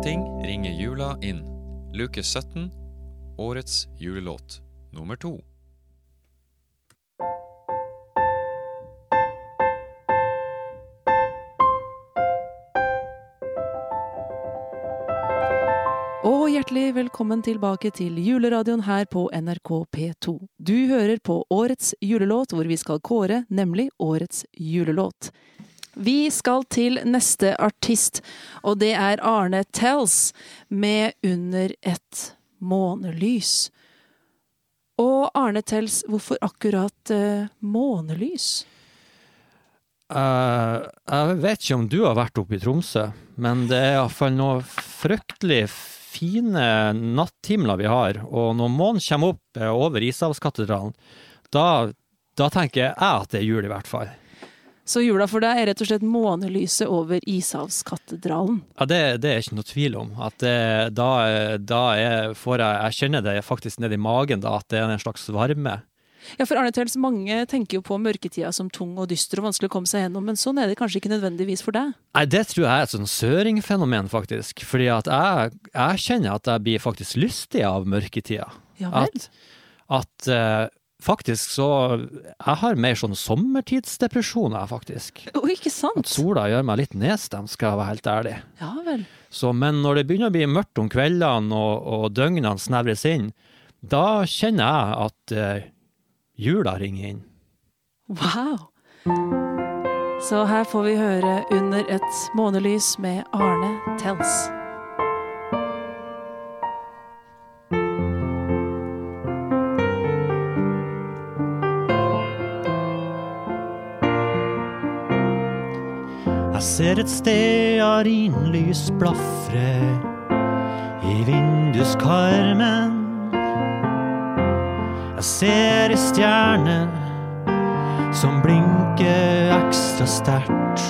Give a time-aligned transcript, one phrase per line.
[0.00, 1.40] Marketing ringer jula inn.
[1.92, 2.70] Luke 17,
[3.38, 4.60] årets julelåt
[4.92, 5.32] nummer to.
[16.24, 20.38] Og hjertelig velkommen tilbake til juleradioen her på NRK P2.
[20.56, 25.34] Du hører på årets julelåt, hvor vi skal kåre nemlig årets julelåt.
[26.00, 28.22] Vi skal til neste artist,
[28.64, 30.32] og det er Arne Tells
[30.72, 32.22] med Under et
[32.56, 33.68] månelys.
[35.00, 38.64] Og Arne Tells, hvorfor akkurat uh, månelys?
[40.08, 44.32] Uh, jeg vet ikke om du har vært oppe i Tromsø, men det er iallfall
[44.34, 46.64] noe fryktelig fine
[46.96, 48.22] natthimler vi har.
[48.24, 50.96] Og når månen kommer opp eh, over Ishavskatedralen,
[51.52, 51.90] da,
[52.40, 54.10] da tenker jeg at det er jul, i hvert fall.
[54.90, 58.62] Så jula for deg er rett og slett månelyset over Ishavskatedralen.
[58.80, 60.08] Ja, det, det er ikke noe tvil om.
[60.18, 60.56] At det,
[60.98, 61.10] da,
[61.62, 64.90] da jeg, får jeg Jeg kjenner det faktisk nedi i magen, da, at det er
[64.90, 65.76] en slags varme.
[66.38, 69.70] Ja, for Arne Tels, mange tenker jo på mørketida som tung og dyster og vanskelig
[69.70, 71.94] å komme seg gjennom, men sånn er det kanskje ikke nødvendigvis for deg?
[72.16, 74.64] Nei, det tror jeg er et sånn søringfenomen, faktisk.
[74.68, 78.50] Fordi at jeg, jeg kjenner at jeg blir faktisk lystig av mørketida.
[78.82, 79.08] Ja vel?
[79.08, 79.30] At,
[80.00, 80.66] at eh,
[81.04, 81.66] faktisk så
[81.98, 85.22] Jeg har mer sånn sommertidsdepresjoner, faktisk.
[85.34, 86.10] Oh, ikke At sant?
[86.10, 88.36] sola gjør meg litt nedstemt, skal jeg være helt ærlig.
[88.60, 89.06] Ja vel.
[89.30, 93.30] Så, men når det begynner å bli mørkt om kveldene og, og døgnene snevres inn,
[93.80, 95.68] da kjenner jeg at eh,
[96.36, 97.22] jula ringer inn.
[98.10, 98.68] Wow.
[100.20, 104.59] Så her får vi høre Under et månelys med Arne Tels.
[116.60, 119.70] Jeg ser et sted arinlys blafre
[121.08, 122.98] i vinduskarmen.
[125.16, 126.74] Jeg ser ei stjerne
[128.12, 130.84] som blinker ekstra sterkt.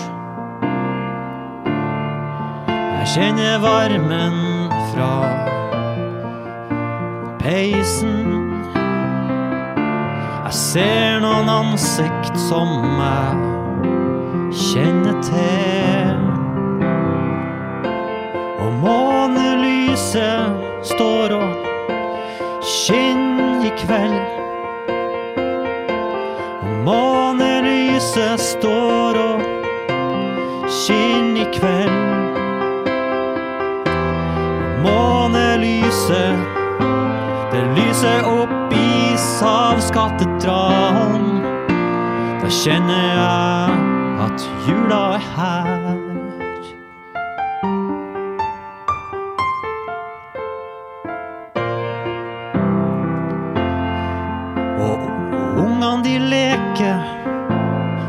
[2.97, 4.42] Jeg kjenner varmen
[4.91, 5.14] fra
[7.47, 8.50] peisen.
[10.48, 13.59] Jeg ser noen ansikt som jeg
[14.53, 16.16] kjenner til.
[18.61, 20.53] Og månelyset
[20.83, 21.55] står og
[22.62, 24.21] skinner i kveld.
[26.62, 29.41] Og månelyset står og
[30.69, 31.91] skinner i kveld.
[34.65, 36.37] Og månelyset,
[37.53, 38.75] det lyser opp i
[39.15, 41.27] Ishavskatedralen.
[42.41, 43.90] Da kjenner jeg
[44.30, 45.96] at jula er her.
[54.78, 54.98] Og
[55.64, 57.00] ungene de leker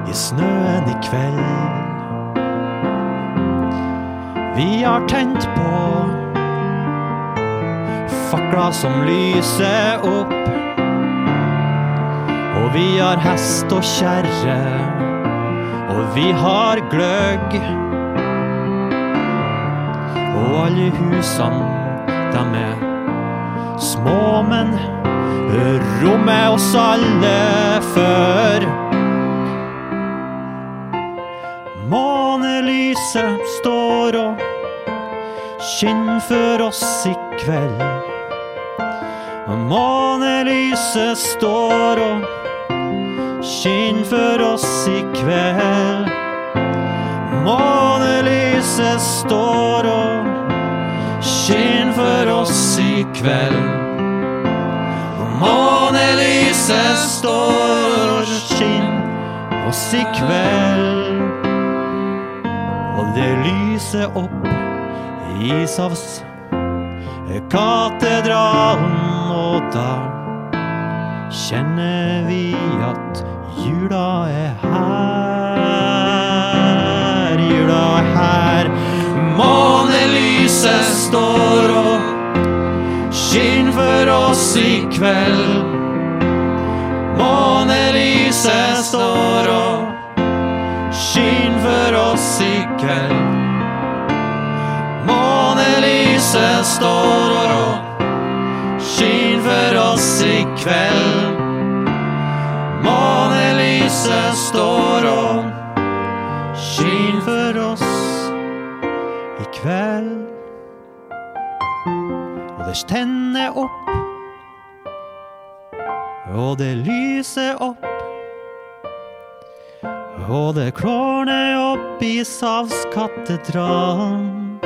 [0.07, 1.41] i snøen i kveld.
[4.55, 5.71] Vi har tent på
[8.29, 10.37] fakler som lyser opp.
[12.61, 14.59] Og vi har hest og kjerre,
[15.91, 17.55] og vi har gløgg.
[20.41, 21.67] Og alle husene,
[22.31, 22.77] dem er
[23.79, 24.71] små, men
[26.01, 28.67] rommet oss alle før.
[31.91, 34.45] Månelyset står og
[35.73, 37.81] skinner for oss i kveld.
[39.71, 42.40] Månelyset står og
[43.41, 46.09] skinner for oss i kveld.
[47.45, 50.27] Månelyset står og
[51.25, 53.57] skinn for oss i kveld.
[55.41, 58.91] Månelyset står og skinn
[59.67, 61.21] oss i kveld.
[63.01, 64.49] Og det lyser opp
[65.41, 66.21] Ishavs
[67.49, 68.91] katedralen,
[69.33, 69.91] og da
[71.31, 72.51] kjenner vi
[72.85, 73.23] at
[73.57, 75.51] jula er her.
[77.39, 78.65] Jula er her.
[79.37, 81.99] Månelyset står og
[83.11, 85.65] skinner for oss i kveld.
[87.19, 89.87] Månelyset står og
[90.91, 93.15] skinner for oss i kveld.
[95.09, 97.75] Månelyset står og
[98.79, 101.30] skinner for oss i kveld.
[104.01, 105.45] Månelyset står og
[106.57, 107.85] skinner for oss
[109.37, 110.25] i kveld.
[112.57, 113.85] Og det tenner opp,
[116.33, 117.85] og det lyser opp.
[120.31, 124.57] Og det klårner opp i Savskatedralen,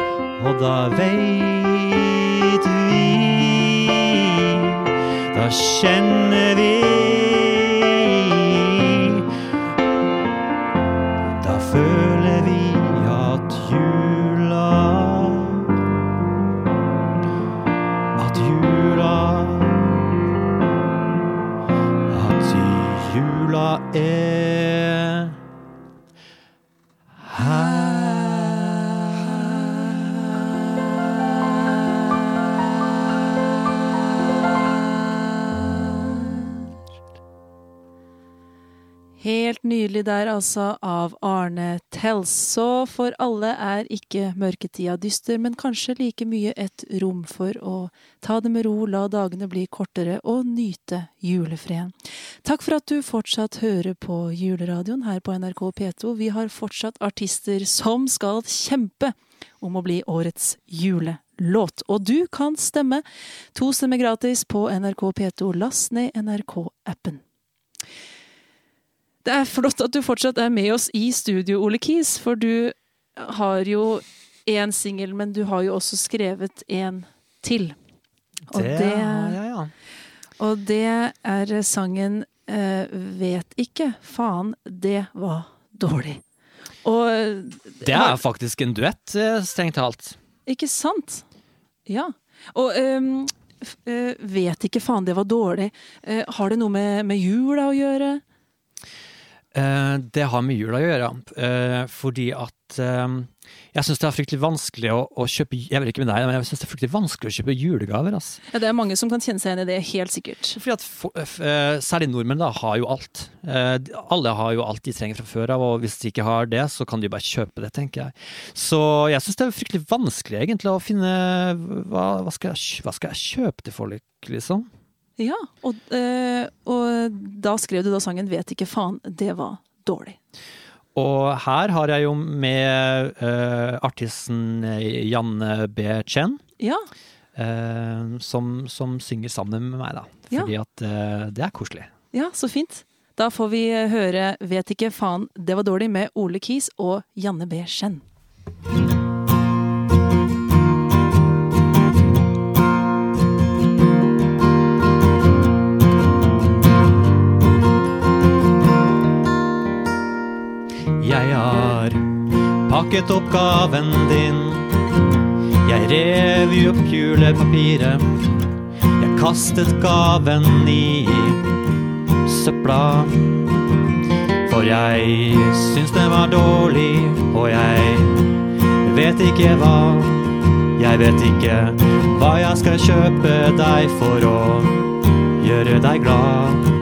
[0.45, 3.03] og da veit vi
[5.35, 6.84] Da kjenner vi
[39.25, 42.29] Helt nydelig der, altså, av Arne Tells.
[42.29, 47.73] Så for alle er ikke mørketida dyster, men kanskje like mye et rom for å
[48.21, 51.89] ta det med ro, la dagene bli kortere og nyte julefreden.
[52.45, 56.13] Takk for at du fortsatt hører på juleradioen her på NRK P2.
[56.21, 59.15] Vi har fortsatt artister som skal kjempe
[59.57, 61.81] om å bli årets julelåt.
[61.89, 63.01] Og du kan stemme.
[63.57, 65.55] To stemmer gratis på NRK P2.
[65.57, 67.24] Last ned NRK-appen.
[69.25, 72.71] Det er flott at du fortsatt er med oss i studio, Ole Kis, for du
[73.39, 73.99] har jo
[74.45, 77.03] én singel, men du har jo også skrevet en
[77.45, 77.71] til.
[78.53, 79.63] Og det, ja, ja.
[80.45, 80.85] og det
[81.25, 82.85] er sangen eh,
[83.17, 86.19] Vet ikke, faen, det var dårlig.
[86.85, 87.09] Og
[87.81, 90.11] Det er faktisk en duett, eh, strengt talt.
[90.45, 91.23] Ikke sant?
[91.89, 92.11] Ja.
[92.53, 93.25] Og ehm,
[93.89, 95.71] eh, vet ikke, faen, det var dårlig.
[96.03, 98.11] Eh, har det noe med, med jula å gjøre?
[99.55, 101.09] Eh, det har med jula å gjøre,
[101.39, 103.13] eh, fordi at eh,
[103.77, 106.35] jeg syns det er fryktelig vanskelig å, å kjøpe Jeg vet ikke med deg, men
[106.35, 108.17] jeg synes det er fryktelig vanskelig å kjøpe julegaver.
[108.17, 108.43] Altså.
[108.51, 110.51] Ja, det er mange som kan kjenne seg igjen i det, helt sikkert.
[110.59, 111.23] Fordi at for,
[111.85, 113.25] Særlig nordmenn da, har jo alt.
[113.45, 116.65] Alle har jo alt de trenger fra før av, og hvis de ikke har det,
[116.73, 118.25] så kan de bare kjøpe det, tenker jeg.
[118.57, 118.81] Så
[119.13, 121.13] jeg syns det er fryktelig vanskelig egentlig å finne
[121.87, 124.65] hva, hva, skal, jeg, hva skal jeg kjøpe til folk, liksom?
[125.21, 127.11] Ja, og, øh, og
[127.43, 128.99] da skrev du da sangen 'Vet ikke faen'.
[129.03, 130.17] Det var dårlig.
[130.95, 134.63] Og her har jeg jo med eh, artisten
[135.09, 135.79] Janne B.
[136.07, 136.37] Chen.
[136.59, 136.77] Ja,
[137.37, 140.03] eh, som, som synger sammen med meg, da.
[140.31, 140.41] Ja.
[140.41, 141.85] Fordi at eh, det er koselig.
[142.13, 142.83] ja, så fint.
[143.17, 147.03] Da får vi eh, høre 'Vet ikke faen', det var dårlig med Ole Kis og
[147.15, 147.63] Janne B.
[147.67, 148.01] Skjenn.
[161.05, 161.93] Jeg har
[162.71, 164.39] pakket opp gaven din.
[165.69, 168.01] Jeg rev jo opp julepapiret.
[168.81, 171.05] Jeg kastet gaven i
[172.41, 173.05] søpla.
[174.49, 176.97] For jeg syns den var dårlig,
[177.35, 177.97] og jeg
[178.97, 179.77] vet ikke hva.
[180.81, 181.59] Jeg vet ikke
[182.17, 184.39] hva jeg skal kjøpe deg for å
[185.45, 186.74] gjøre deg glad.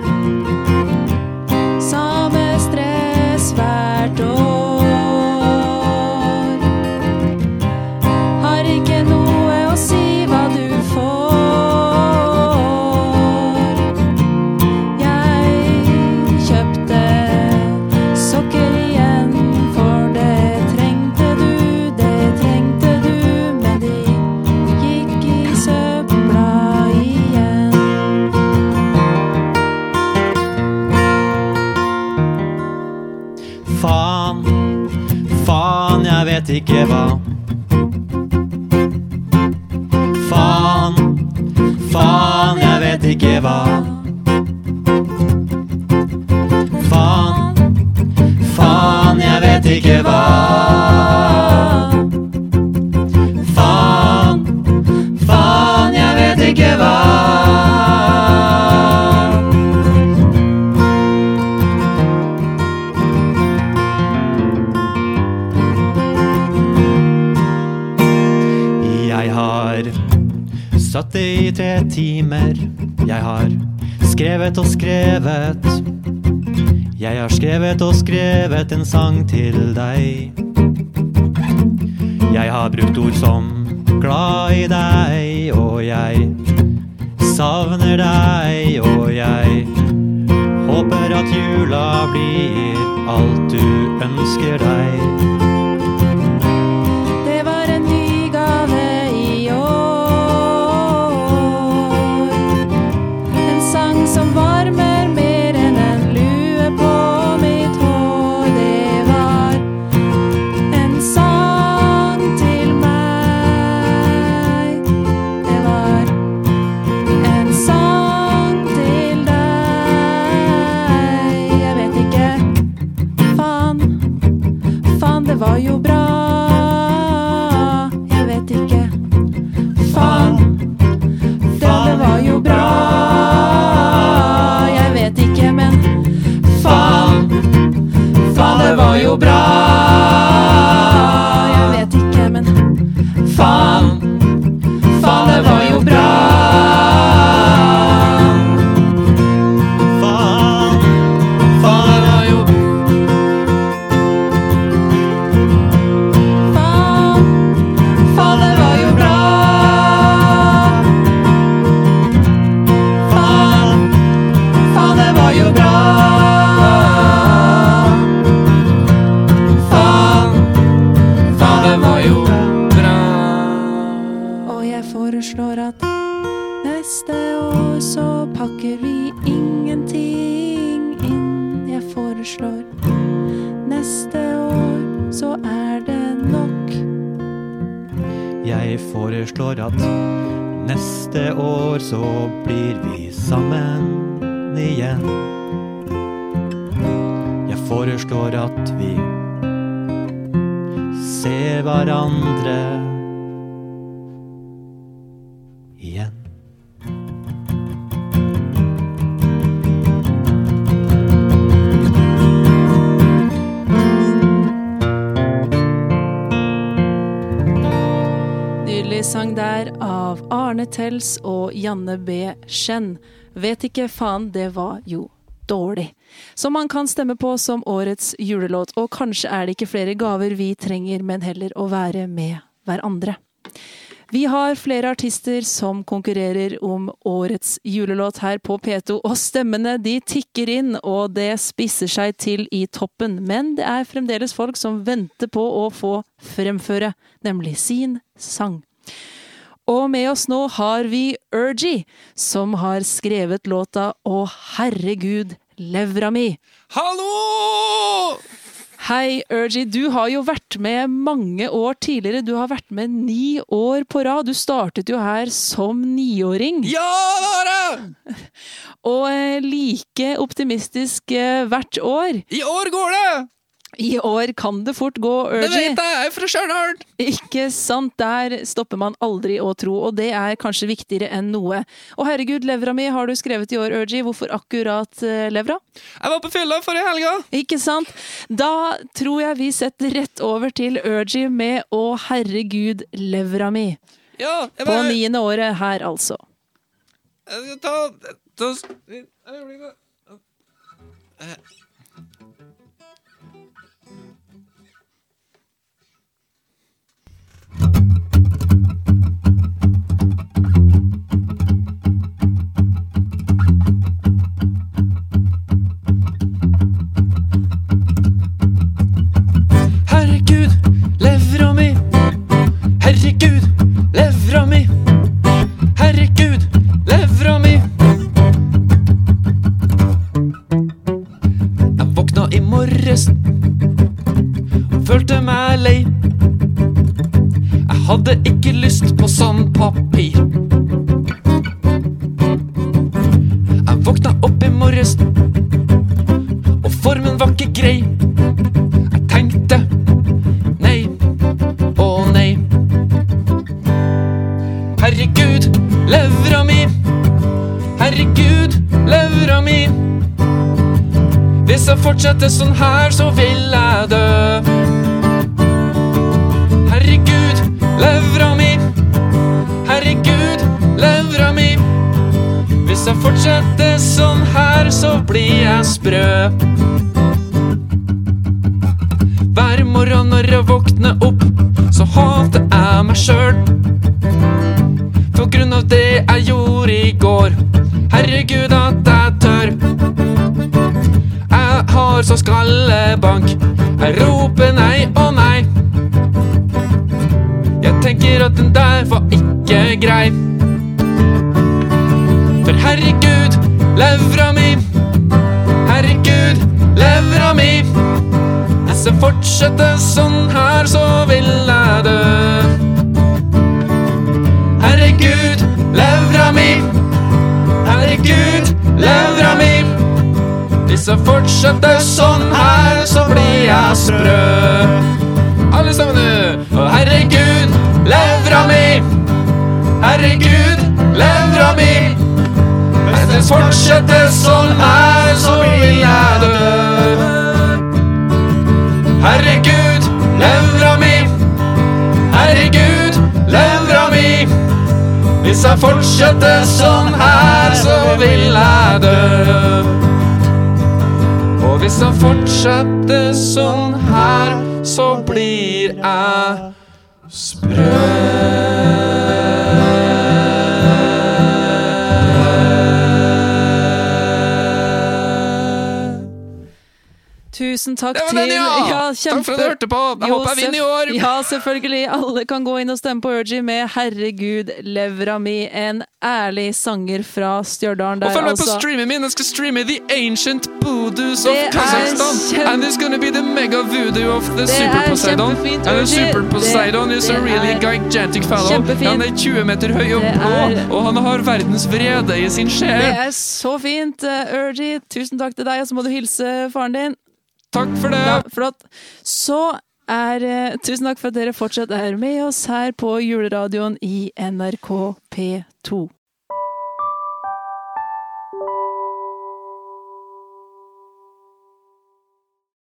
[36.90, 37.04] Hva.
[40.30, 40.96] Faen,
[41.94, 43.60] faen, jeg vet ikke hva.
[46.90, 47.64] Faen,
[48.58, 50.63] faen, jeg vet ikke hva.
[69.74, 72.54] Har det i tre timer.
[73.08, 73.50] Jeg har
[74.06, 75.66] skrevet og skrevet.
[77.00, 80.32] Jeg har skrevet og skrevet en sang til deg.
[82.34, 83.50] Jeg har brukt ord som
[84.02, 86.30] glad i deg, og jeg
[87.34, 89.66] savner deg, og jeg
[90.70, 92.78] håper at jula blir
[93.10, 93.66] alt du
[94.06, 95.53] ønsker deg.
[197.84, 198.94] Foreslår at vi
[201.04, 202.60] ser hverandre
[205.84, 206.14] igjen.
[218.64, 222.32] Nydelig sang der av Arne Tels og Janne B.
[222.48, 222.96] Skjenn.
[223.36, 225.10] Vet ikke faen, det var jo
[225.50, 225.94] dårlig.
[226.36, 230.36] Som man kan stemme på som årets julelåt, og kanskje er det ikke flere gaver
[230.40, 233.18] vi trenger, men heller å være med hverandre.
[234.14, 239.96] Vi har flere artister som konkurrerer om årets julelåt her på P2, og stemmene de
[240.06, 243.18] tikker inn, og det spisser seg til i toppen.
[243.26, 245.96] Men det er fremdeles folk som venter på å få
[246.36, 246.92] fremføre,
[247.26, 248.62] nemlig sin sang.
[249.70, 251.86] Og med oss nå har vi Urgy,
[252.20, 254.26] som har skrevet låta Å
[254.58, 256.34] herregud, levra mi.
[256.76, 258.18] Hallo!
[258.84, 259.64] Hei, Urgy.
[259.72, 262.26] Du har jo vært med mange år tidligere.
[262.28, 264.28] Du har vært med ni år på rad.
[264.28, 266.66] Du startet jo her som niåring.
[266.68, 266.90] Ja,
[267.24, 268.18] det har jeg!
[268.92, 272.20] Og eh, like optimistisk eh, hvert år.
[272.28, 273.14] I år går det!
[273.78, 276.74] I år kan det fort gå, Det vet jeg, jeg er fra Stjørdal!
[277.02, 277.94] Ikke sant?
[277.98, 281.64] Der stopper man aldri å tro, og det er kanskje viktigere enn noe.
[281.98, 284.04] Og herregud, levra mi har du skrevet i år, Urgy.
[284.06, 285.58] Hvorfor akkurat eh, levra?
[285.78, 287.14] Jeg var på fylla forrige helga.
[287.44, 287.90] Ikke sant?
[288.30, 293.74] Da tror jeg vi setter rett over til Urgy med Å herregud, levra mi.
[294.22, 296.18] Ja, jeg På bare niende året her, altså.
[297.30, 297.76] Jeg skal ta,
[298.38, 298.54] ta
[354.84, 355.46] Herregud,
[355.88, 356.68] levra mi.
[357.80, 359.62] Herregud, levra mi.
[361.48, 364.02] Hvis jeg fortsetter sånn her, så vil jeg dø.
[366.74, 367.40] Herregud,
[367.80, 368.52] levra mi.
[369.72, 370.44] Herregud,
[370.84, 371.50] levra mi.
[372.68, 376.14] Hvis jeg fortsetter sånn her, så blir jeg sprø.
[379.32, 381.30] Hver morgen når jeg våkner opp,
[381.72, 383.63] så hater jeg meg sjøl.
[385.34, 387.32] Grunn av det jeg gjorde i går.
[387.90, 389.54] Herregud, at jeg tør.
[391.32, 393.32] Jeg har så skallebank.
[393.82, 395.40] Jeg roper nei og nei.
[397.64, 400.12] Jeg tenker at den der var ikke grei.
[402.46, 403.40] For herregud,
[403.82, 404.52] levra mi.
[405.72, 406.46] Herregud,
[406.78, 407.50] levra mi.
[408.68, 412.73] Hvis jeg fortsetter sånn her, så vil jeg dø.
[414.94, 415.40] Herregud,
[415.74, 416.62] levra mi.
[417.66, 419.64] Herregud, levra mi.
[420.68, 424.18] Hvis jeg fortsetter sånn her, så blir jeg sprø.
[425.54, 426.60] Alle sammen nå.
[426.60, 427.56] Og herregud,
[427.90, 428.66] levra mi.
[429.84, 430.62] Herregud,
[431.00, 431.74] levra mi.
[432.92, 436.63] Hvis jeg fortsetter sånn her, så vil jeg dø.
[445.34, 448.92] Hvis jeg fortsetter sånn her, så vil jeg dø.
[451.48, 456.54] Og hvis jeg fortsetter sånn her, så blir jeg
[457.10, 457.93] sprø.
[467.64, 468.92] Tusen takk til den, ja!
[468.92, 469.24] kjempe...
[469.24, 469.82] Takk for at du hørte på!
[470.02, 470.92] Jeg Josef, håper jeg vinner i år!
[470.98, 471.84] Ja, selvfølgelig.
[471.96, 477.04] Alle kan gå inn og stemme på Urgy med 'Herregud, levra mi', en ærlig sanger
[477.04, 478.04] fra Stjørdal.
[478.04, 478.60] Og følg med på altså.
[478.60, 479.04] streamen min!
[479.08, 482.16] Jeg skal streame The Ancient Boodoos of Kazakhstan!
[482.32, 485.32] kjempe- And it's gonna be the mega voodoo of the Det Super er Poseidon.
[485.68, 488.50] And the Super Poseidon is a really gigantic fellow.
[488.92, 492.30] Han er 20 meter høy og Det blå, er- og han har verdens vrede i
[492.30, 494.04] sin Det er så fint,
[494.34, 494.80] Urgy.
[494.90, 496.96] Tusen takk til deg, og så må du hilse faren din.
[497.54, 498.02] Takk for det!
[498.02, 498.64] Ja, flott.
[499.06, 499.40] Så
[499.86, 504.10] er eh, Tusen takk for at dere fortsatt er med oss her på juleradioen i
[504.18, 504.70] NRK
[505.14, 505.84] P2.